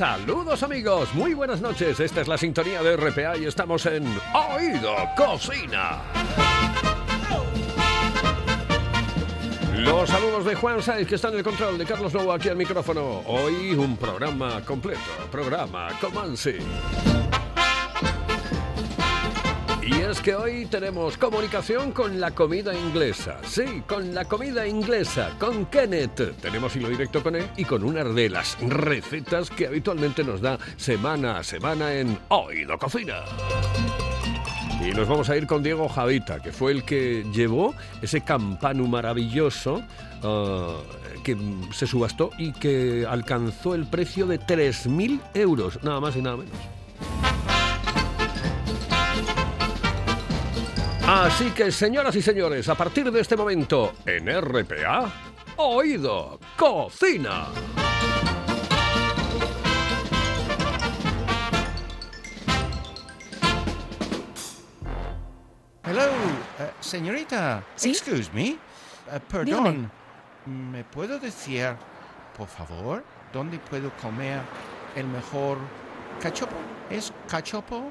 Saludos 0.00 0.62
amigos, 0.62 1.12
muy 1.12 1.34
buenas 1.34 1.60
noches. 1.60 2.00
Esta 2.00 2.22
es 2.22 2.26
la 2.26 2.38
sintonía 2.38 2.82
de 2.82 2.96
RPA 2.96 3.36
y 3.36 3.44
estamos 3.44 3.84
en 3.84 4.02
Oído 4.32 4.94
Cocina. 5.14 6.00
Los 9.76 10.08
saludos 10.08 10.46
de 10.46 10.54
Juan 10.54 10.82
Saiz, 10.82 11.06
que 11.06 11.16
está 11.16 11.28
en 11.28 11.34
el 11.34 11.44
control, 11.44 11.76
de 11.76 11.84
Carlos 11.84 12.14
Lobo 12.14 12.32
aquí 12.32 12.48
al 12.48 12.56
micrófono. 12.56 13.20
Hoy 13.26 13.72
un 13.72 13.98
programa 13.98 14.64
completo, 14.64 15.00
programa 15.30 15.88
Comansi. 16.00 16.56
Y 19.82 19.94
es 19.94 20.20
que 20.20 20.34
hoy 20.34 20.66
tenemos 20.66 21.16
comunicación 21.16 21.92
con 21.92 22.20
la 22.20 22.32
comida 22.32 22.74
inglesa. 22.74 23.38
Sí, 23.44 23.82
con 23.86 24.14
la 24.14 24.26
comida 24.26 24.66
inglesa, 24.66 25.34
con 25.38 25.66
Kenneth. 25.66 26.36
Tenemos 26.40 26.76
hilo 26.76 26.90
directo 26.90 27.22
con 27.22 27.34
él 27.34 27.46
y 27.56 27.64
con 27.64 27.82
una 27.82 28.04
de 28.04 28.28
las 28.28 28.58
recetas 28.60 29.48
que 29.48 29.66
habitualmente 29.66 30.22
nos 30.22 30.42
da 30.42 30.58
semana 30.76 31.38
a 31.38 31.42
semana 31.42 31.94
en 31.94 32.18
Oído 32.28 32.78
Cocina. 32.78 33.24
Y 34.86 34.90
nos 34.90 35.08
vamos 35.08 35.30
a 35.30 35.36
ir 35.36 35.46
con 35.46 35.62
Diego 35.62 35.88
Javita, 35.88 36.40
que 36.40 36.52
fue 36.52 36.72
el 36.72 36.84
que 36.84 37.24
llevó 37.32 37.74
ese 38.02 38.20
campanu 38.20 38.86
maravilloso 38.86 39.82
ah, 40.22 40.76
que 41.24 41.38
se 41.72 41.86
subastó 41.86 42.30
y 42.36 42.52
que 42.52 43.06
alcanzó 43.08 43.74
el 43.74 43.86
precio 43.86 44.26
de 44.26 44.40
3.000 44.40 45.20
euros, 45.34 45.82
nada 45.82 46.00
más 46.00 46.16
y 46.16 46.22
nada 46.22 46.36
menos. 46.36 46.79
Así 51.12 51.50
que, 51.50 51.72
señoras 51.72 52.14
y 52.14 52.22
señores, 52.22 52.68
a 52.68 52.76
partir 52.76 53.10
de 53.10 53.20
este 53.20 53.36
momento, 53.36 53.94
en 54.06 54.28
RPA, 54.28 55.12
Oído 55.56 56.38
Cocina. 56.56 57.48
Hello, 65.82 66.04
eh, 66.60 66.70
señorita. 66.78 67.64
¿Sí? 67.74 67.90
Excuse 67.90 68.30
me. 68.32 68.50
Eh, 68.50 68.58
perdón. 69.28 69.44
Dígame. 69.46 69.90
¿Me 70.46 70.84
puedo 70.84 71.18
decir, 71.18 71.74
por 72.38 72.46
favor, 72.46 73.02
dónde 73.32 73.58
puedo 73.58 73.90
comer 73.96 74.42
el 74.94 75.08
mejor 75.08 75.58
cachopo? 76.20 76.54
¿Es 76.88 77.12
cachopo 77.26 77.90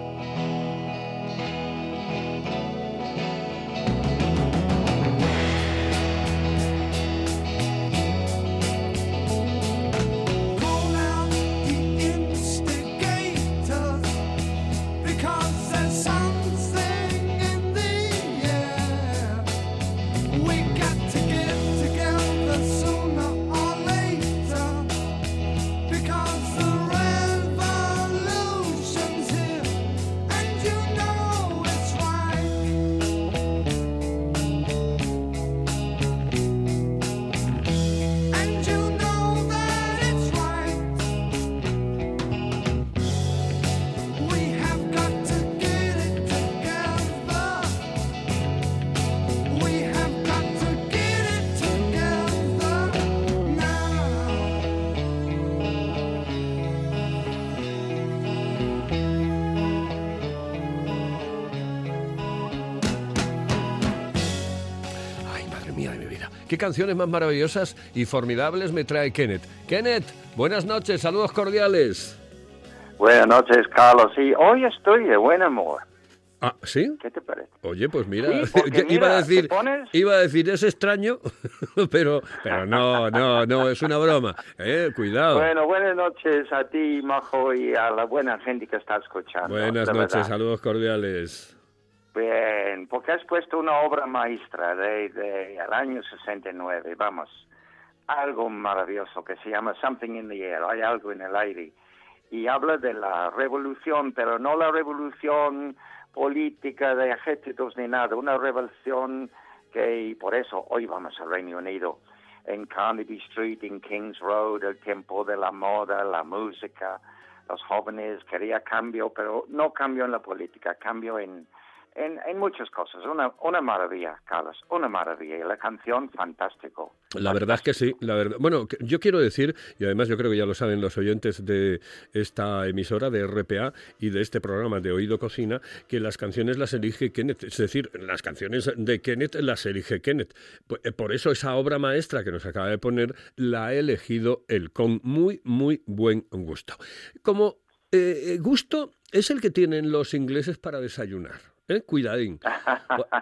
Qué 66.51 66.57
canciones 66.57 66.97
más 66.97 67.07
maravillosas 67.07 67.77
y 67.95 68.03
formidables 68.03 68.73
me 68.73 68.83
trae 68.83 69.13
Kenneth. 69.13 69.43
Kenneth, 69.69 70.03
buenas 70.35 70.65
noches, 70.65 70.99
saludos 70.99 71.31
cordiales. 71.31 72.19
Buenas 72.97 73.25
noches, 73.25 73.65
Carlos. 73.73 74.11
Sí, 74.17 74.33
hoy 74.37 74.65
estoy 74.65 75.05
de 75.05 75.15
buen 75.15 75.41
humor. 75.43 75.79
Ah, 76.41 76.53
¿sí? 76.63 76.93
¿Qué 77.01 77.09
te 77.09 77.21
parece? 77.21 77.47
Oye, 77.61 77.87
pues 77.87 78.05
mira, 78.05 78.27
Sí, 78.47 78.59
iba 78.89 79.11
a 79.11 79.15
decir, 79.21 79.47
pones- 79.47 79.87
iba 79.93 80.11
a 80.11 80.17
decir 80.17 80.49
es 80.49 80.61
extraño, 80.63 81.19
pero, 81.89 82.21
pero 82.43 82.65
no, 82.65 83.09
no, 83.09 83.45
no, 83.45 83.69
es 83.69 83.81
una 83.81 83.97
broma. 83.97 84.35
Eh, 84.59 84.89
cuidado. 84.93 85.37
Bueno, 85.37 85.65
buenas 85.65 85.95
noches 85.95 86.51
a 86.51 86.65
ti, 86.65 86.99
Majo, 87.01 87.53
y 87.53 87.73
a 87.75 87.91
la 87.91 88.03
buena 88.03 88.37
gente 88.39 88.67
que 88.67 88.75
está 88.75 88.97
escuchando. 88.97 89.47
Buenas 89.47 89.87
noches, 89.87 90.13
verdad. 90.15 90.27
saludos 90.27 90.59
cordiales. 90.59 91.55
Bien, 92.13 92.87
porque 92.87 93.13
has 93.13 93.23
puesto 93.23 93.57
una 93.57 93.79
obra 93.81 94.05
maestra 94.05 94.75
de, 94.75 95.09
de 95.09 95.55
el 95.55 95.73
año 95.73 96.03
69, 96.03 96.95
vamos, 96.95 97.29
algo 98.07 98.49
maravilloso 98.49 99.23
que 99.23 99.37
se 99.37 99.49
llama 99.49 99.73
Something 99.75 100.15
in 100.15 100.27
the 100.27 100.43
Air, 100.43 100.61
hay 100.69 100.81
algo 100.81 101.13
en 101.13 101.21
el 101.21 101.33
aire, 101.35 101.71
y 102.29 102.47
habla 102.47 102.77
de 102.77 102.93
la 102.93 103.29
revolución, 103.29 104.11
pero 104.11 104.39
no 104.39 104.57
la 104.57 104.71
revolución 104.71 105.77
política 106.13 106.95
de 106.95 107.11
ejércitos 107.11 107.77
ni 107.77 107.87
nada, 107.87 108.15
una 108.17 108.37
revolución 108.37 109.31
que, 109.71 110.17
por 110.19 110.35
eso 110.35 110.65
hoy 110.69 110.85
vamos 110.85 111.17
al 111.21 111.29
Reino 111.29 111.59
Unido, 111.59 111.99
en 112.45 112.65
Carnaby 112.65 113.19
Street, 113.29 113.59
en 113.63 113.79
Kings 113.79 114.19
Road, 114.19 114.63
el 114.65 114.77
tiempo 114.79 115.23
de 115.23 115.37
la 115.37 115.51
moda, 115.51 116.03
la 116.03 116.23
música, 116.23 116.99
los 117.47 117.63
jóvenes 117.63 118.21
quería 118.25 118.59
cambio, 118.61 119.09
pero 119.09 119.45
no 119.47 119.71
cambio 119.71 120.03
en 120.03 120.11
la 120.11 120.19
política, 120.19 120.75
cambio 120.75 121.17
en 121.17 121.47
en, 121.95 122.37
muchas 122.37 122.69
cosas. 122.69 123.03
Una, 123.05 123.33
una 123.41 123.61
maravilla, 123.61 124.19
Carlos, 124.25 124.57
una 124.69 124.87
maravilla. 124.87 125.37
Y 125.37 125.43
la 125.43 125.57
canción, 125.57 126.09
fantástico. 126.09 126.95
La 127.19 127.33
verdad 127.33 127.55
es 127.55 127.61
que 127.61 127.73
sí, 127.73 127.93
la 127.99 128.15
verdad. 128.15 128.37
Bueno, 128.39 128.67
yo 128.79 128.99
quiero 128.99 129.19
decir, 129.19 129.55
y 129.77 129.85
además 129.85 130.07
yo 130.07 130.17
creo 130.17 130.31
que 130.31 130.37
ya 130.37 130.45
lo 130.45 130.53
saben 130.53 130.81
los 130.81 130.97
oyentes 130.97 131.45
de 131.45 131.81
esta 132.13 132.67
emisora 132.67 133.09
de 133.09 133.27
RPA 133.27 133.73
y 133.99 134.09
de 134.09 134.21
este 134.21 134.41
programa 134.41 134.79
de 134.79 134.91
Oído 134.91 135.19
Cocina, 135.19 135.61
que 135.87 135.99
las 135.99 136.17
canciones 136.17 136.57
las 136.57 136.73
elige 136.73 137.11
Kenneth. 137.11 137.43
Es 137.43 137.57
decir, 137.57 137.91
las 137.93 138.21
canciones 138.21 138.71
de 138.75 139.01
Kenneth 139.01 139.35
las 139.35 139.65
elige 139.65 140.01
Kenneth. 140.01 140.33
Eh, 140.83 140.91
Por 140.91 141.13
eso 141.13 141.31
esa 141.31 141.55
obra 141.55 141.79
maestra 141.79 142.23
que 142.23 142.31
nos 142.31 142.45
acaba 142.45 142.67
de 142.67 142.77
poner 142.77 143.15
la 143.35 143.67
ha 143.67 143.73
elegido 143.73 144.45
él 144.47 144.71
con 144.71 145.01
muy, 145.03 145.41
muy 145.43 145.83
buen 145.85 146.25
gusto. 146.31 146.75
Como 147.21 147.57
eh, 147.91 148.37
gusto 148.39 148.91
es 149.11 149.29
el 149.29 149.41
que 149.41 149.51
tienen 149.51 149.91
los 149.91 150.13
ingleses 150.13 150.57
para 150.57 150.79
desayunar. 150.79 151.50
¿Eh? 151.71 151.81
Cuidadín. 151.83 152.39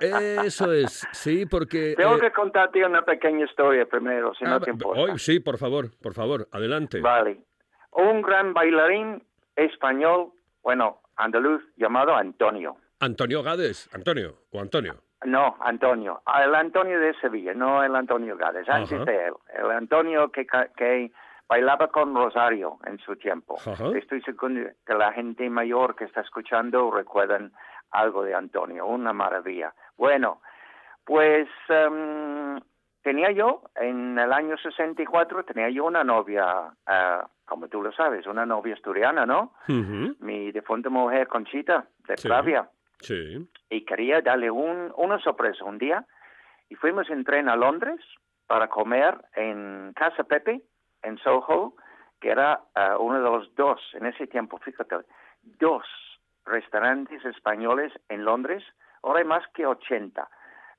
Eso 0.01 0.71
es, 0.73 1.07
sí, 1.11 1.45
porque... 1.45 1.93
Tengo 1.97 2.15
eh, 2.17 2.21
que 2.21 2.31
contarte 2.31 2.85
una 2.85 3.03
pequeña 3.03 3.45
historia 3.45 3.85
primero, 3.85 4.33
si 4.35 4.45
Ah, 4.45 4.49
no 4.49 4.59
te 4.61 4.71
importa. 4.71 5.01
hoy 5.01 5.19
sí, 5.19 5.39
por 5.39 5.57
favor, 5.57 5.91
por 6.01 6.13
favor, 6.13 6.47
adelante. 6.51 6.99
Vale. 7.01 7.43
Un 7.91 8.21
gran 8.21 8.53
bailarín 8.53 9.23
español, 9.55 10.31
bueno, 10.61 11.01
andaluz, 11.15 11.61
llamado 11.75 12.15
Antonio. 12.15 12.77
Antonio 12.99 13.43
Gades, 13.43 13.89
Antonio, 13.93 14.35
o 14.51 14.59
Antonio. 14.61 14.95
No, 15.25 15.57
Antonio. 15.61 16.21
El 16.43 16.55
Antonio 16.55 16.99
de 16.99 17.13
Sevilla, 17.19 17.53
no 17.53 17.83
el 17.83 17.95
Antonio 17.95 18.37
Gades, 18.37 18.67
antes 18.69 19.05
de 19.05 19.25
él. 19.27 19.33
El 19.57 19.71
Antonio 19.71 20.31
que, 20.31 20.47
que 20.77 21.11
bailaba 21.47 21.87
con 21.87 22.15
Rosario 22.15 22.77
en 22.85 22.99
su 22.99 23.15
tiempo. 23.17 23.57
Ajá. 23.65 23.89
Estoy 23.97 24.21
seguro 24.21 24.69
que 24.85 24.93
la 24.93 25.11
gente 25.11 25.49
mayor 25.49 25.95
que 25.95 26.05
está 26.05 26.21
escuchando 26.21 26.89
recuerdan 26.91 27.51
algo 27.91 28.23
de 28.23 28.33
Antonio, 28.35 28.85
una 28.85 29.13
maravilla. 29.13 29.73
Bueno, 29.97 30.41
pues 31.05 31.47
em, 31.69 32.59
tenía 33.01 33.31
yo, 33.31 33.63
en 33.75 34.17
el 34.17 34.31
año 34.31 34.57
64, 34.57 35.43
tenía 35.45 35.69
yo 35.69 35.85
una 35.85 36.03
novia, 36.03 36.71
ah, 36.85 37.27
como 37.45 37.67
tú 37.67 37.81
lo 37.81 37.91
sabes, 37.91 38.27
una 38.27 38.45
novia 38.45 38.75
asturiana, 38.75 39.25
¿no? 39.25 39.53
Ujú, 39.67 40.15
Mi 40.19 40.51
difunta 40.51 40.89
mujer 40.89 41.27
Conchita, 41.27 41.85
de 42.07 42.17
Sí. 42.17 42.29
Sí. 43.01 43.49
y 43.69 43.85
quería 43.85 44.21
darle 44.21 44.51
un, 44.51 44.91
una 44.97 45.19
sorpresa 45.19 45.63
un 45.63 45.77
día 45.77 46.05
y 46.67 46.75
fuimos 46.75 47.09
en 47.09 47.23
tren 47.23 47.47
a 47.47 47.55
Londres 47.55 47.99
para 48.45 48.67
comer 48.67 49.15
en 49.35 49.93
Casa 49.95 50.25
Pepe, 50.25 50.61
en 51.01 51.17
Soho, 51.19 51.75
que 52.19 52.29
era 52.29 52.59
ah, 52.75 52.97
uno 52.99 53.15
de 53.15 53.23
los 53.23 53.55
dos, 53.55 53.79
en 53.93 54.05
ese 54.05 54.27
tiempo, 54.27 54.57
fíjate, 54.57 54.97
dos 55.43 55.85
restaurantes 56.45 57.23
españoles 57.25 57.93
en 58.09 58.25
Londres, 58.25 58.63
ahora 59.03 59.19
hay 59.19 59.25
más 59.25 59.47
que 59.53 59.65
80, 59.65 60.27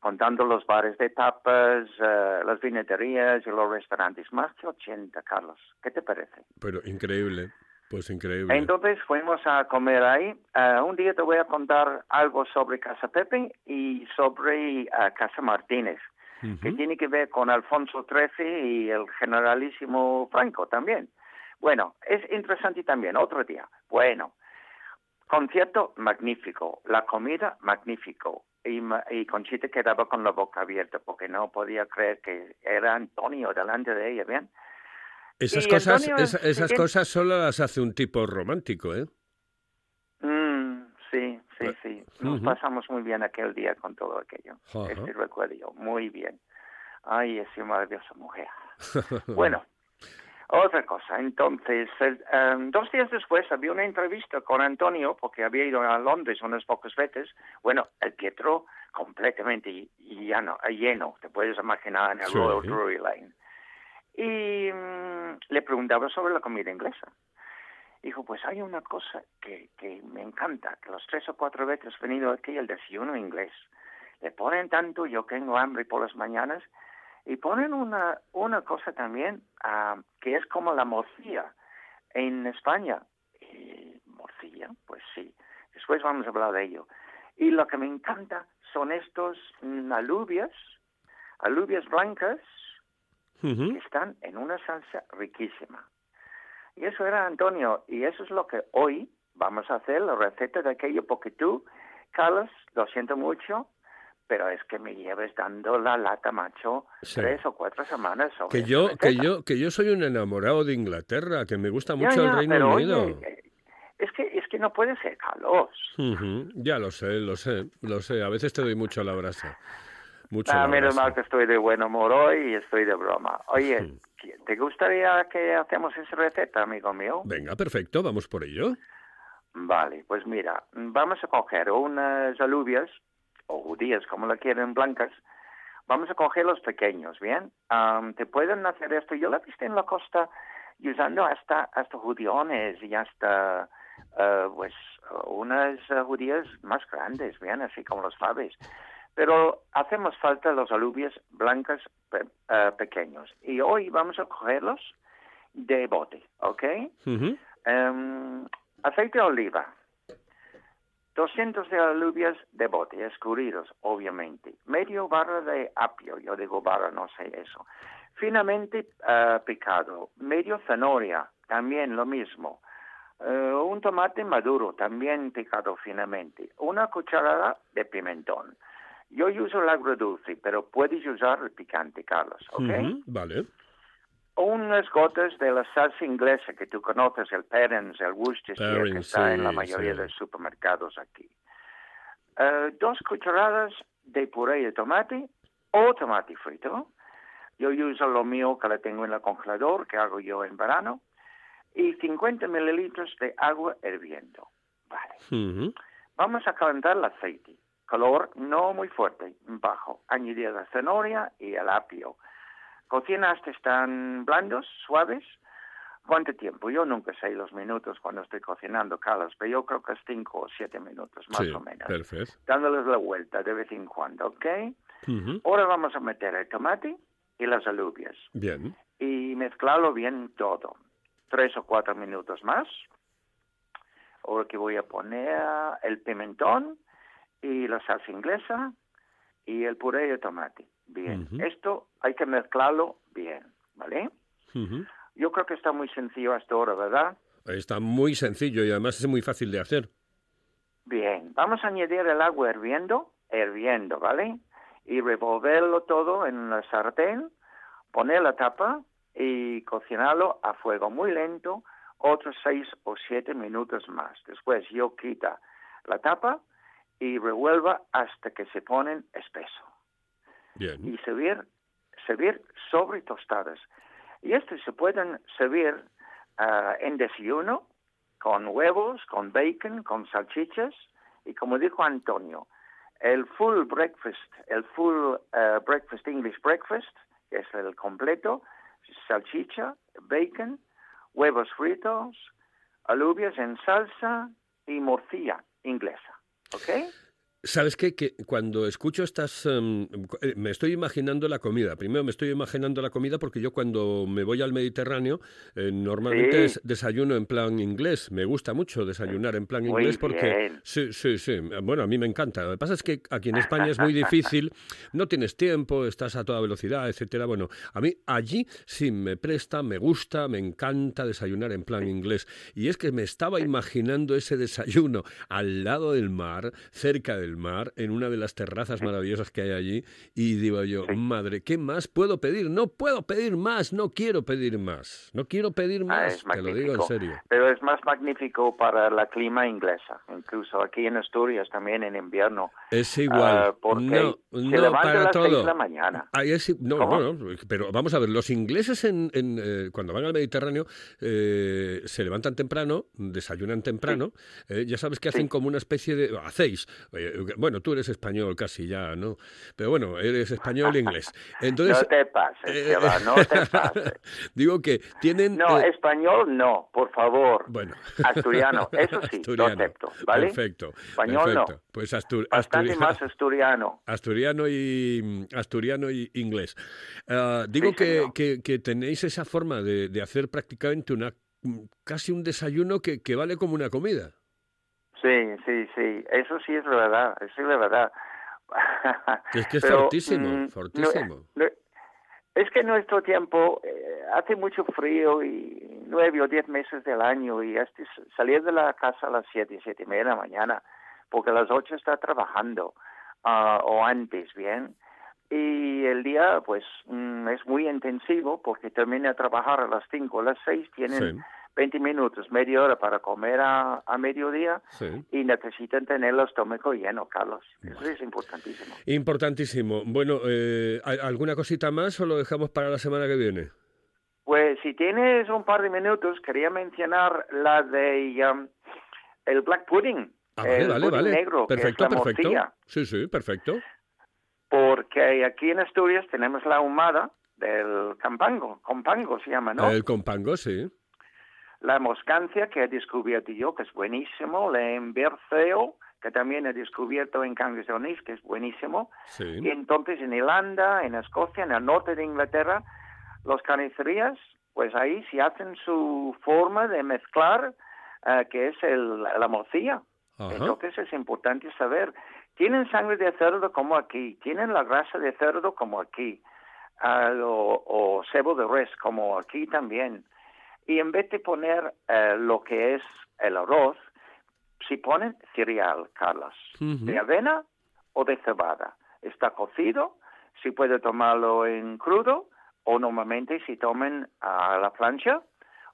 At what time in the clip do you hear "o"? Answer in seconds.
71.29-71.35, 107.45-107.53, 133.51-133.63, 195.73-195.95, 220.41-220.49, 221.53-221.61, 231.57-231.63, 262.85-262.97, 396.23-396.29, 403.65-403.85, 410.19-410.23, 422.01-422.07, 467.23-467.63, 467.67-468.03, 477.93-478.05, 482.63-482.79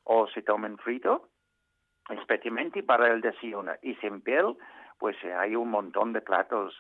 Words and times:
o 0.05 0.29
si 0.29 0.41
tomen 0.41 0.79
frito, 0.79 1.29
especialmente 2.09 2.83
para 2.83 3.09
el 3.09 3.21
desayuno. 3.21 3.73
Y 3.83 3.97
sin 3.97 4.23
piel, 4.23 4.57
pues 4.99 5.15
eh, 5.25 5.35
hay 5.35 5.57
un 5.57 5.69
montón 5.69 6.15
de 6.15 6.23
platos 6.23 6.73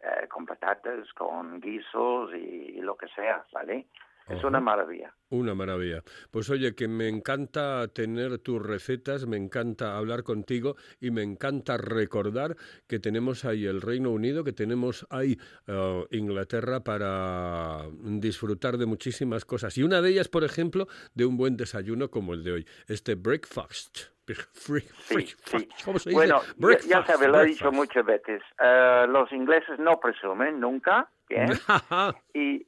eh, 0.00 0.28
con 0.28 0.44
patatas, 0.44 1.10
con 1.14 1.58
guisos 1.58 2.34
y, 2.34 2.82
lo 2.82 2.98
que 2.98 3.08
sea, 3.16 3.46
¿vale? 3.50 3.86
Es 4.28 4.42
una 4.44 4.60
maravilla. 4.60 5.14
Una 5.30 5.54
maravilla. 5.54 6.02
Pues 6.30 6.48
oye, 6.50 6.74
que 6.74 6.88
me 6.88 7.08
encanta 7.08 7.88
tener 7.88 8.38
tus 8.38 8.62
recetas, 8.62 9.26
me 9.26 9.36
encanta 9.36 9.96
hablar 9.96 10.22
contigo 10.22 10.76
y 11.00 11.10
me 11.10 11.22
encanta 11.22 11.76
recordar 11.76 12.56
que 12.86 12.98
tenemos 12.98 13.44
ahí 13.44 13.66
el 13.66 13.80
Reino 13.80 14.10
Unido, 14.10 14.44
que 14.44 14.52
tenemos 14.52 15.06
ahí 15.10 15.38
eh, 15.66 16.04
Inglaterra 16.10 16.80
para 16.84 17.86
disfrutar 18.02 18.76
de 18.78 18.86
muchísimas 18.86 19.44
cosas. 19.44 19.76
Y 19.78 19.82
una 19.82 20.00
de 20.02 20.10
ellas, 20.10 20.28
por 20.28 20.44
ejemplo, 20.44 20.86
de 21.14 21.24
un 21.24 21.36
buen 21.36 21.56
desayuno 21.56 22.10
como 22.10 22.34
el 22.34 22.44
de 22.44 22.52
hoy. 22.52 22.66
Este 22.88 23.14
breakfast. 23.14 23.98
Bre- 24.26 24.46
Sí, 24.52 25.14
breakfast. 25.14 25.48
sí. 25.58 25.68
¿Cómo 25.84 25.98
se 25.98 26.10
dice? 26.10 26.16
Bueno, 26.16 26.40
ya- 26.86 27.04
sabes, 27.04 27.28
lo 27.28 27.40
he 27.40 27.46
dicho 27.46 27.72
muchas 27.72 28.04
veces. 28.06 28.40
eh, 28.62 29.06
los 29.08 29.30
ingleses 29.32 29.78
no 29.78 29.98
presumen 29.98 30.60
nunca, 30.60 31.10
bien, 31.28 31.50
y 32.34 32.64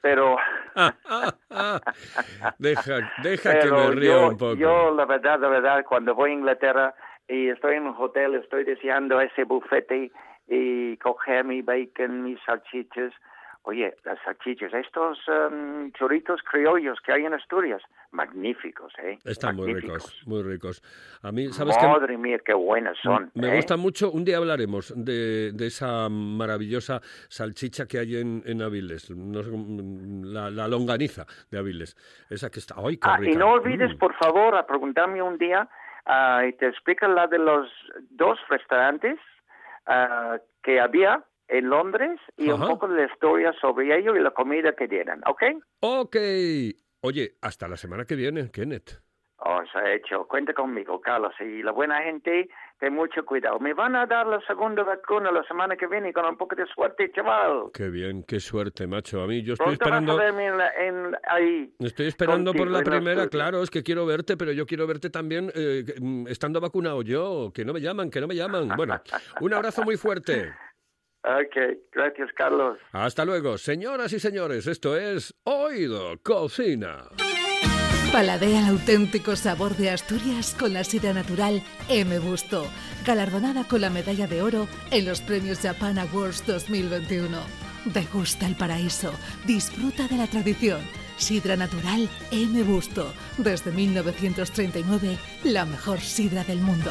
pero 0.00 0.36
deja 2.58 3.12
deja 3.22 3.58
que 3.58 3.70
me 3.70 3.90
ría 3.92 4.10
yo, 4.10 4.28
un 4.28 4.36
poco. 4.36 4.54
yo, 4.54 4.94
la 4.94 5.04
verdad, 5.04 5.40
la 5.40 5.48
verdad, 5.48 5.84
cuando 5.88 6.14
voy 6.14 6.30
a 6.30 6.34
Inglaterra 6.34 6.94
y 7.28 7.48
estoy 7.48 7.76
en 7.76 7.86
un 7.86 7.96
hotel, 7.96 8.34
estoy 8.34 8.64
deseando 8.64 9.20
ese 9.20 9.44
bufete 9.44 10.10
y 10.48 10.96
coger 10.96 11.44
mi 11.44 11.62
bacon, 11.62 12.24
mis 12.24 12.40
salchichas. 12.44 13.12
Oye, 13.62 13.94
las 14.04 14.18
salchichas, 14.24 14.72
estos 14.72 15.18
em, 15.28 15.92
choritos 15.92 16.40
criollos 16.50 16.98
que 17.04 17.12
hay 17.12 17.26
en 17.26 17.34
Asturias, 17.34 17.82
magníficos, 18.10 18.92
¿eh? 19.02 19.18
Están 19.24 19.54
muy 19.56 19.74
ricos, 19.74 20.22
muy 20.26 20.42
ricos. 20.42 20.82
A 21.22 21.30
mí, 21.30 21.48
¿sabes? 21.52 21.76
Madre 21.82 22.16
mía, 22.16 22.38
qué 22.44 22.54
buenas 22.54 22.96
son. 23.02 23.30
Me 23.34 23.48
¿eh? 23.52 23.56
gusta 23.56 23.76
mucho, 23.76 24.10
un 24.10 24.24
día 24.24 24.38
hablaremos 24.38 24.94
de, 24.96 25.52
de 25.52 25.66
esa 25.66 26.08
maravillosa 26.08 27.00
salchicha 27.28 27.86
que 27.86 27.98
hay 27.98 28.16
en, 28.16 28.42
en 28.46 28.62
Aviles, 28.62 29.10
no 29.10 29.42
sé, 29.42 29.50
mm, 29.50 30.24
la, 30.32 30.50
la 30.50 30.66
longaniza 30.66 31.26
de 31.50 31.58
Aviles, 31.58 31.96
esa 32.30 32.50
que 32.50 32.60
está, 32.60 32.76
¡ay, 32.78 32.96
qué 32.96 33.08
Ah, 33.08 33.18
y 33.22 33.32
no 33.36 33.50
olvides, 33.52 33.94
Mm. 33.94 33.98
por 33.98 34.14
favor, 34.14 34.56
a 34.56 34.66
preguntarme 34.66 35.20
un 35.22 35.36
día 35.36 35.68
ah, 36.06 36.42
y 36.48 36.52
te 36.54 36.66
explica 36.66 37.06
la 37.08 37.26
de 37.26 37.38
los 37.38 37.68
dos 38.10 38.38
restaurantes 38.48 39.18
ah, 39.86 40.38
que 40.62 40.80
había 40.80 41.22
en 41.50 41.68
Londres 41.68 42.18
y 42.36 42.48
un 42.50 42.62
Ajá. 42.62 42.68
poco 42.68 42.88
de 42.88 43.02
la 43.06 43.12
historia 43.12 43.52
sobre 43.60 43.96
ello 43.98 44.16
y 44.16 44.20
la 44.20 44.30
comida 44.30 44.72
que 44.74 44.86
dieran, 44.88 45.20
¿ok? 45.26 45.42
Ok, 45.80 46.16
oye, 47.02 47.32
hasta 47.42 47.68
la 47.68 47.76
semana 47.76 48.04
que 48.04 48.14
viene, 48.14 48.50
Kenneth. 48.50 49.02
Os 49.42 49.74
ha 49.74 49.90
hecho, 49.94 50.26
cuenta 50.28 50.52
conmigo, 50.52 51.00
Carlos, 51.00 51.32
y 51.40 51.62
la 51.62 51.72
buena 51.72 52.02
gente, 52.02 52.46
ten 52.78 52.92
mucho 52.92 53.24
cuidado. 53.24 53.58
Me 53.58 53.72
van 53.72 53.96
a 53.96 54.04
dar 54.04 54.26
la 54.26 54.38
segunda 54.46 54.82
vacuna 54.82 55.32
la 55.32 55.42
semana 55.44 55.76
que 55.76 55.86
viene 55.86 56.12
con 56.12 56.26
un 56.26 56.36
poco 56.36 56.54
de 56.54 56.66
suerte, 56.66 57.10
chaval. 57.10 57.70
Qué 57.72 57.88
bien, 57.88 58.22
qué 58.22 58.38
suerte, 58.38 58.86
macho. 58.86 59.22
A 59.22 59.26
mí, 59.26 59.42
yo 59.42 59.54
estoy 59.54 59.76
Pronto 59.78 59.84
vas 59.86 59.92
a 59.92 59.96
esperando... 59.96 60.16
verme 60.18 60.46
en 60.46 60.58
la- 60.58 60.74
en- 60.74 61.16
ahí. 61.26 61.74
Estoy 61.78 62.08
esperando 62.08 62.52
por 62.52 62.66
contigo 62.68 62.72
la 62.72 62.78
en 62.80 62.84
los 62.84 62.94
primera, 62.94 63.28
claro, 63.28 63.62
es 63.62 63.70
que 63.70 63.82
quiero 63.82 64.04
verte, 64.04 64.36
pero 64.36 64.52
yo 64.52 64.66
quiero 64.66 64.86
verte 64.86 65.08
también 65.08 65.50
eh, 65.54 65.84
mm, 65.98 66.26
estando 66.28 66.60
vacunado 66.60 67.00
yo, 67.00 67.50
que 67.54 67.64
no 67.64 67.72
me 67.72 67.80
llaman, 67.80 68.10
que 68.10 68.20
no 68.20 68.26
me 68.28 68.34
llaman. 68.36 68.68
Bueno, 68.76 69.00
un 69.40 69.54
abrazo 69.54 69.82
muy 69.84 69.96
fuerte. 69.96 70.52
Ok, 71.22 71.78
gracias, 71.92 72.30
Carlos. 72.34 72.78
Hasta 72.92 73.24
luego, 73.24 73.58
señoras 73.58 74.12
y 74.12 74.20
señores, 74.20 74.66
esto 74.66 74.96
es 74.96 75.34
Oído 75.44 76.18
Cocina. 76.22 77.08
Paladea 78.10 78.60
el 78.60 78.70
auténtico 78.70 79.36
sabor 79.36 79.76
de 79.76 79.90
Asturias 79.90 80.56
con 80.58 80.72
la 80.72 80.82
sidra 80.82 81.12
natural 81.12 81.62
M. 81.88 82.18
Busto, 82.18 82.66
galardonada 83.06 83.68
con 83.68 83.82
la 83.82 83.90
medalla 83.90 84.26
de 84.26 84.42
oro 84.42 84.66
en 84.90 85.04
los 85.04 85.20
premios 85.20 85.60
Japan 85.60 85.98
Awards 85.98 86.44
2021. 86.46 87.38
Degusta 87.84 88.46
el 88.46 88.56
paraíso, 88.56 89.12
disfruta 89.46 90.08
de 90.08 90.16
la 90.16 90.26
tradición. 90.26 90.80
Sidra 91.18 91.54
natural 91.56 92.08
M. 92.32 92.62
Busto, 92.64 93.12
desde 93.38 93.70
1939, 93.70 95.18
la 95.44 95.66
mejor 95.66 96.00
sidra 96.00 96.42
del 96.44 96.58
mundo. 96.58 96.90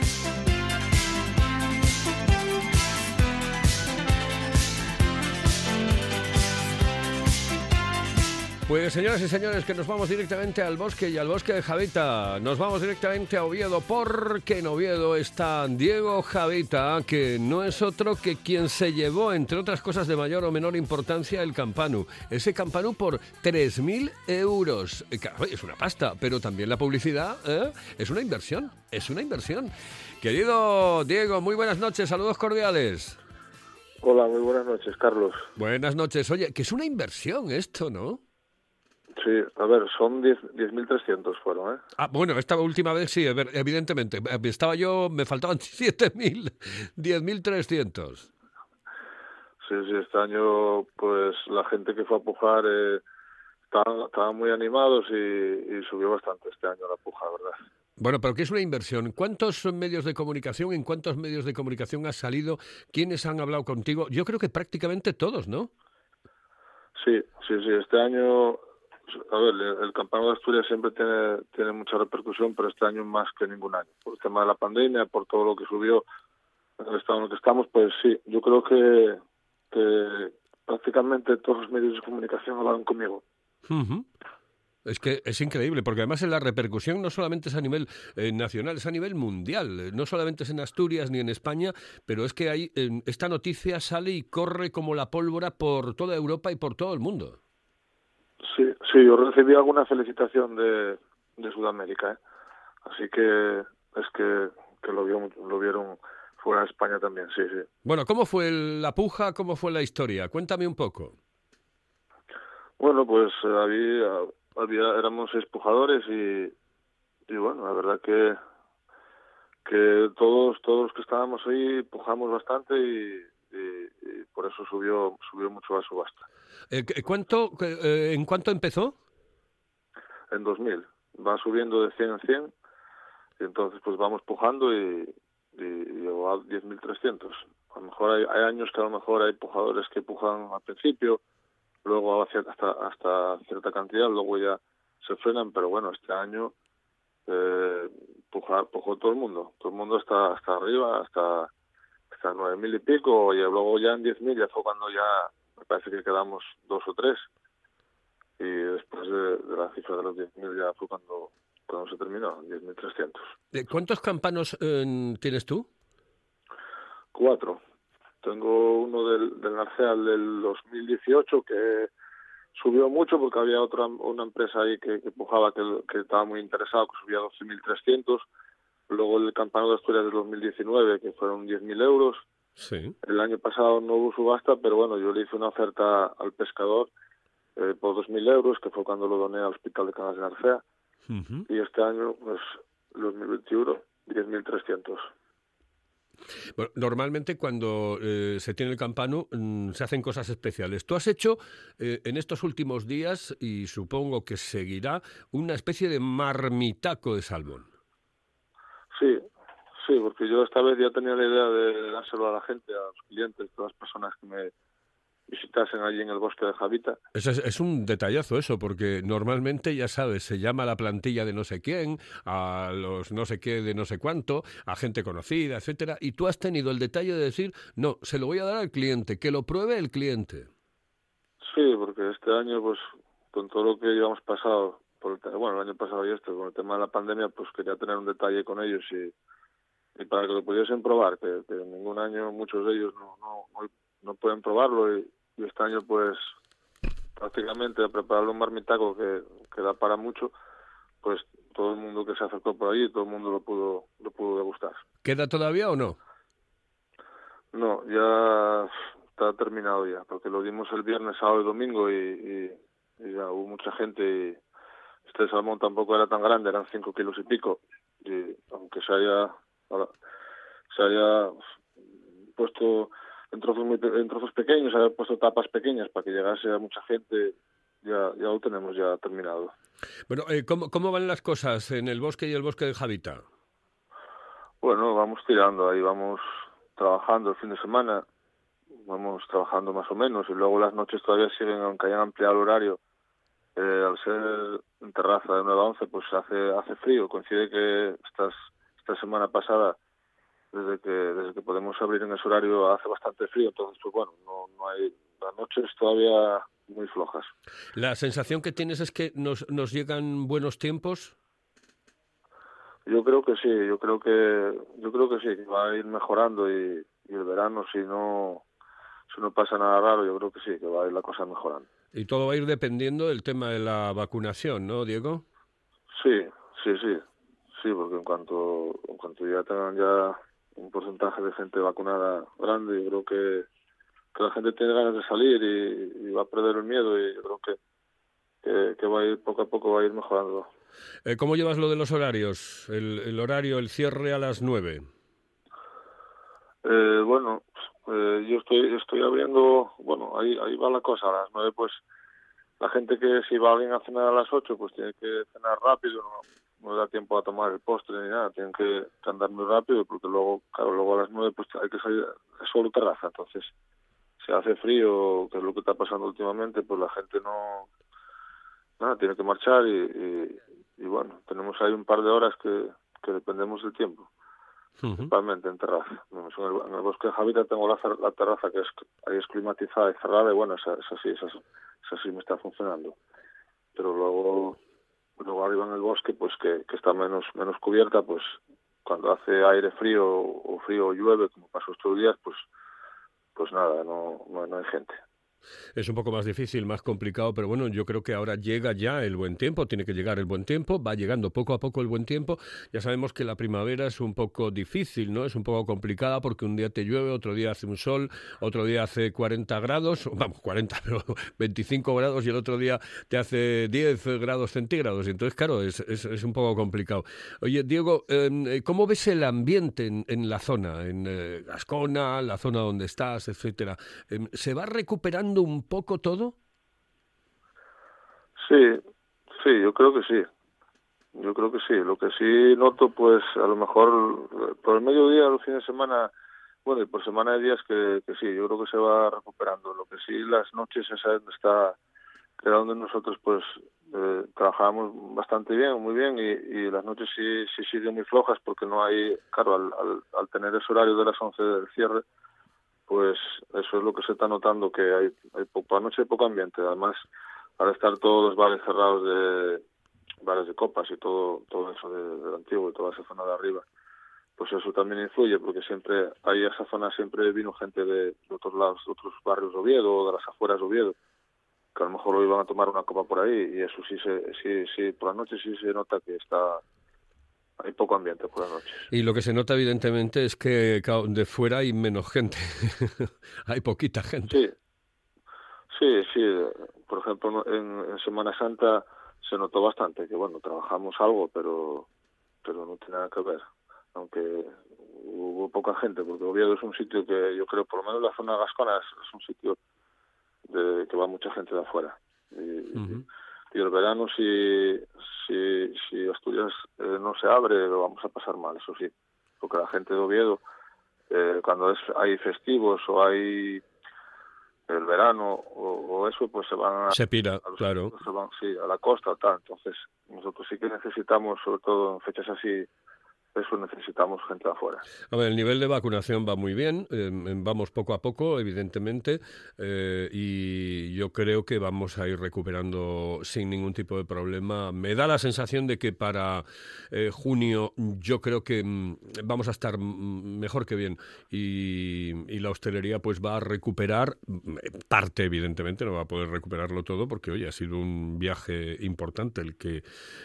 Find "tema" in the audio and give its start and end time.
74.19-74.41, 236.53-236.75, 323.23-323.49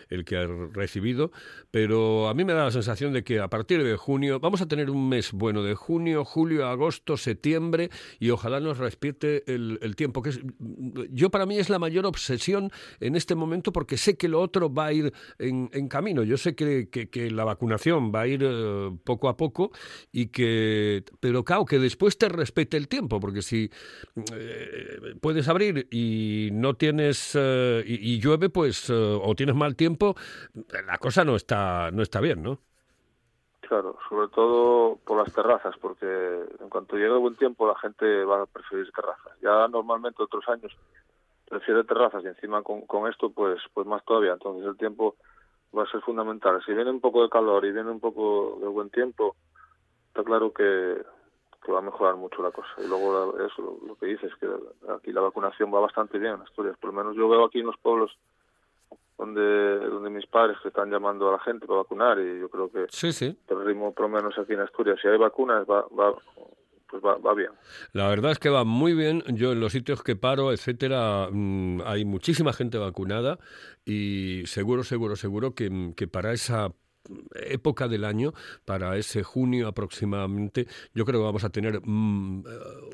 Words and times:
el 0.08 0.24
que 0.24 0.36
ha 0.36 0.46
recibido, 0.72 1.30
pero 1.70 2.28
a 2.28 2.34
mí 2.34 2.44
me 2.44 2.52
da 2.52 2.64
la 2.64 2.70
sensación 2.72 2.95
de 2.96 3.22
que 3.24 3.40
a 3.40 3.48
partir 3.48 3.82
de 3.84 3.96
junio 3.96 4.40
vamos 4.40 4.60
a 4.62 4.66
tener 4.66 4.90
un 4.90 5.08
mes 5.08 5.32
bueno 5.32 5.62
de 5.62 5.74
junio, 5.74 6.24
julio, 6.24 6.66
agosto, 6.66 7.16
septiembre 7.16 7.90
y 8.18 8.30
ojalá 8.30 8.58
nos 8.60 8.78
respete 8.78 9.44
el, 9.52 9.78
el 9.82 9.94
tiempo 9.96 10.22
que 10.22 10.30
es 10.30 10.40
yo 11.10 11.30
para 11.30 11.44
mí 11.46 11.58
es 11.58 11.68
la 11.68 11.78
mayor 11.78 12.06
obsesión 12.06 12.70
en 13.00 13.16
este 13.16 13.34
momento 13.34 13.72
porque 13.72 13.96
sé 13.96 14.16
que 14.16 14.28
lo 14.28 14.40
otro 14.40 14.72
va 14.72 14.86
a 14.86 14.92
ir 14.92 15.12
en, 15.38 15.68
en 15.72 15.88
camino. 15.88 16.22
Yo 16.22 16.36
sé 16.36 16.54
que, 16.54 16.88
que- 16.88 17.30
la 17.30 17.44
vacunación 17.44 18.12
va 18.14 18.20
a 18.22 18.26
ir 18.26 18.40
eh, 18.44 18.90
poco 19.04 19.28
a 19.28 19.36
poco 19.36 19.70
y 20.12 20.26
que 20.28 21.02
pero 21.20 21.44
claro 21.44 21.64
que 21.64 21.78
después 21.78 22.16
te 22.18 22.28
respete 22.28 22.76
el 22.76 22.88
tiempo 22.88 23.18
porque 23.20 23.42
si 23.42 23.70
eh, 24.32 25.14
puedes 25.20 25.48
abrir 25.48 25.88
y 25.90 26.50
no 26.52 26.74
tienes 26.74 27.32
eh, 27.34 27.84
y, 27.86 28.18
llueve 28.20 28.48
pues 28.48 28.88
o 28.90 29.34
tienes 29.36 29.54
mal 29.56 29.76
tiempo 29.76 30.16
la 30.86 30.98
cosa 30.98 31.24
no 31.24 31.36
está 31.36 31.90
no 31.92 32.02
está 32.02 32.20
bien, 32.20 32.42
¿no? 32.42 32.60
Claro, 33.68 33.98
sobre 34.08 34.28
todo 34.28 34.96
por 35.04 35.18
las 35.18 35.32
terrazas, 35.34 35.74
porque 35.80 36.06
en 36.06 36.68
cuanto 36.68 36.94
llegue 36.96 37.12
el 37.12 37.18
buen 37.18 37.34
tiempo 37.34 37.66
la 37.66 37.76
gente 37.76 38.24
va 38.24 38.42
a 38.42 38.46
preferir 38.46 38.92
terrazas. 38.92 39.32
Ya 39.42 39.66
normalmente 39.66 40.22
otros 40.22 40.48
años 40.48 40.72
prefiere 41.48 41.82
terrazas 41.82 42.22
y 42.22 42.28
encima 42.28 42.62
con, 42.62 42.82
con 42.82 43.10
esto 43.10 43.30
pues 43.30 43.60
pues 43.74 43.84
más 43.86 44.04
todavía. 44.04 44.34
Entonces 44.34 44.66
el 44.66 44.76
tiempo 44.76 45.16
va 45.76 45.82
a 45.82 45.90
ser 45.90 46.00
fundamental. 46.02 46.62
Si 46.64 46.72
viene 46.72 46.90
un 46.90 47.00
poco 47.00 47.22
de 47.22 47.28
calor 47.28 47.64
y 47.64 47.72
viene 47.72 47.90
un 47.90 47.98
poco 47.98 48.58
de 48.60 48.68
buen 48.68 48.88
tiempo, 48.90 49.34
está 50.08 50.22
claro 50.22 50.52
que, 50.52 51.02
va 51.68 51.78
a 51.80 51.82
mejorar 51.82 52.14
mucho 52.14 52.40
la 52.42 52.52
cosa. 52.52 52.70
Y 52.78 52.86
luego 52.86 53.36
eso, 53.40 53.60
lo, 53.60 53.84
lo 53.84 53.96
que 53.96 54.06
dices, 54.06 54.32
que 54.36 54.48
aquí 54.94 55.10
la 55.10 55.22
vacunación 55.22 55.74
va 55.74 55.80
bastante 55.80 56.18
bien 56.18 56.34
en 56.34 56.42
Asturias. 56.42 56.76
Por 56.78 56.92
lo 56.92 56.96
menos 56.96 57.16
yo 57.16 57.28
veo 57.28 57.44
aquí 57.44 57.58
en 57.58 57.66
los 57.66 57.76
pueblos 57.78 58.16
donde 59.18 59.78
donde 59.88 60.10
mis 60.10 60.26
padres 60.26 60.56
que 60.62 60.68
están 60.68 60.90
llamando 60.90 61.28
a 61.28 61.32
la 61.32 61.38
gente 61.40 61.66
para 61.66 61.78
vacunar 61.78 62.18
y 62.18 62.40
yo 62.40 62.48
creo 62.48 62.70
que 62.70 62.86
Sí, 62.90 63.12
sí. 63.12 63.36
el 63.48 63.64
ritmo 63.64 63.92
por 63.94 64.08
lo 64.10 64.16
menos 64.16 64.38
aquí 64.38 64.52
en 64.52 64.60
Asturias 64.60 64.98
si 65.00 65.08
hay 65.08 65.16
vacunas 65.18 65.66
va 65.68 65.86
va 65.98 66.14
pues 66.88 67.02
va, 67.04 67.16
va 67.18 67.34
bien 67.34 67.50
La 67.92 68.08
verdad 68.08 68.30
es 68.30 68.38
que 68.38 68.48
va 68.48 68.62
muy 68.62 68.94
bien. 68.94 69.22
Yo 69.34 69.50
en 69.52 69.58
los 69.60 69.72
sitios 69.72 70.04
que 70.04 70.14
paro, 70.14 70.52
etcétera, 70.52 71.28
mm, 71.32 71.80
hay 71.84 72.04
muchísima 72.04 72.52
gente 72.52 72.78
vacunada 72.78 73.38
y 73.84 74.42
seguro, 74.46 74.84
seguro, 74.84 75.16
seguro 75.16 75.54
que, 75.54 75.92
que 75.96 76.06
para 76.06 76.32
esa 76.32 76.68
época 77.34 77.88
del 77.88 78.04
año, 78.04 78.32
para 78.64 78.96
ese 78.96 79.22
junio 79.22 79.68
aproximadamente, 79.68 80.66
yo 80.94 81.04
creo 81.04 81.20
que 81.20 81.24
vamos 81.24 81.44
a 81.44 81.48
tener 81.50 81.80
mm, 81.84 82.40
eh, 82.40 82.50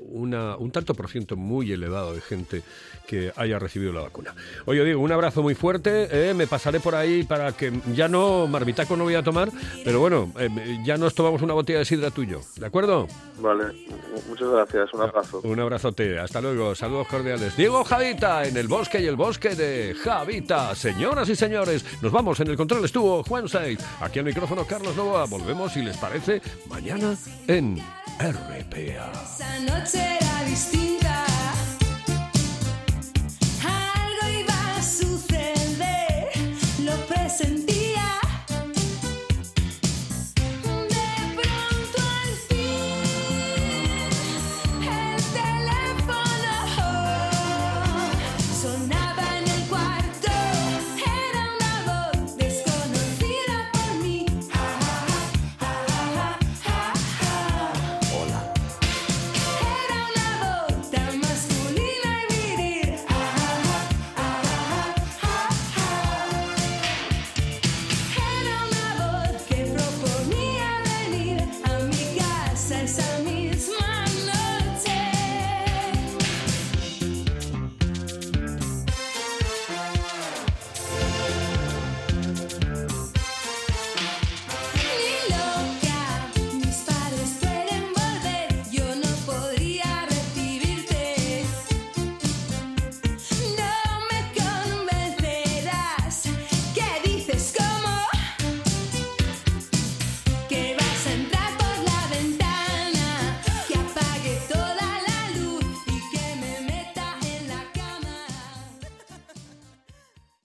una, 0.09 0.57
un 0.57 0.71
tanto 0.71 0.95
por 0.95 1.09
ciento 1.09 1.37
muy 1.37 1.73
elevado 1.73 2.15
de 2.15 2.21
gente 2.21 2.63
que 3.07 3.33
haya 3.37 3.59
recibido 3.59 3.93
la 3.93 4.01
vacuna. 4.03 4.35
Oye, 4.67 4.85
Diego, 4.85 5.01
un 5.03 5.13
abrazo 5.13 5.43
muy 5.43 5.55
fuerte. 5.55 6.09
eh, 6.11 6.35
me 6.35 6.47
pasaré 6.47 6.81
por 6.81 6.95
ahí 6.95 7.23
para 7.25 7.53
que 7.53 7.73
ya 7.95 8.09
no, 8.09 8.47
marbitaco 8.47 8.97
no 8.97 9.05
voy 9.05 9.15
a 9.15 9.23
tomar, 9.23 9.51
pero 9.85 10.01
bueno, 10.01 10.33
eh, 10.39 10.49
ya 10.85 10.97
nos 10.97 11.15
tomamos 11.15 11.43
una 11.43 11.55
botella 11.55 11.81
de 11.81 11.85
sidra 11.85 12.11
tuyo, 12.11 12.41
¿de 12.57 12.67
acuerdo? 12.67 13.07
vale 13.41 13.65
mu- 13.89 14.23
muchas 14.29 14.49
gracias 14.49 14.95
un 14.95 15.01
abrazo 15.03 15.41
Un 15.43 15.59
abrazote, 15.59 16.19
hasta 16.19 16.41
luego, 16.41 16.75
saludos 16.75 17.09
cordiales. 17.09 17.57
Diego 17.57 17.83
Javita 17.85 18.45
en 18.47 18.57
el 18.57 18.69
bosque 18.69 19.01
y 19.01 19.07
el 19.07 19.17
bosque 19.17 19.55
de 19.57 19.95
Javita. 19.95 20.75
Señoras 20.75 21.29
y 21.29 21.35
señores, 21.37 21.85
nos 22.03 22.13
vamos 22.13 22.39
en 22.41 22.49
el 22.49 22.57
control 22.57 22.85
estuvo 22.85 23.23
Juan 23.25 23.49
Saiz. 23.49 23.79
Aquí 24.03 24.19
al 24.19 24.25
micrófono 24.25 24.67
Carlos 24.67 24.97
Novoa. 24.97 25.27
Volvemos, 25.27 25.73
si 25.73 25.81
les 25.81 25.97
parece, 25.97 26.43
mañana 26.69 27.17
en 27.47 27.79
RPA. 28.19 29.13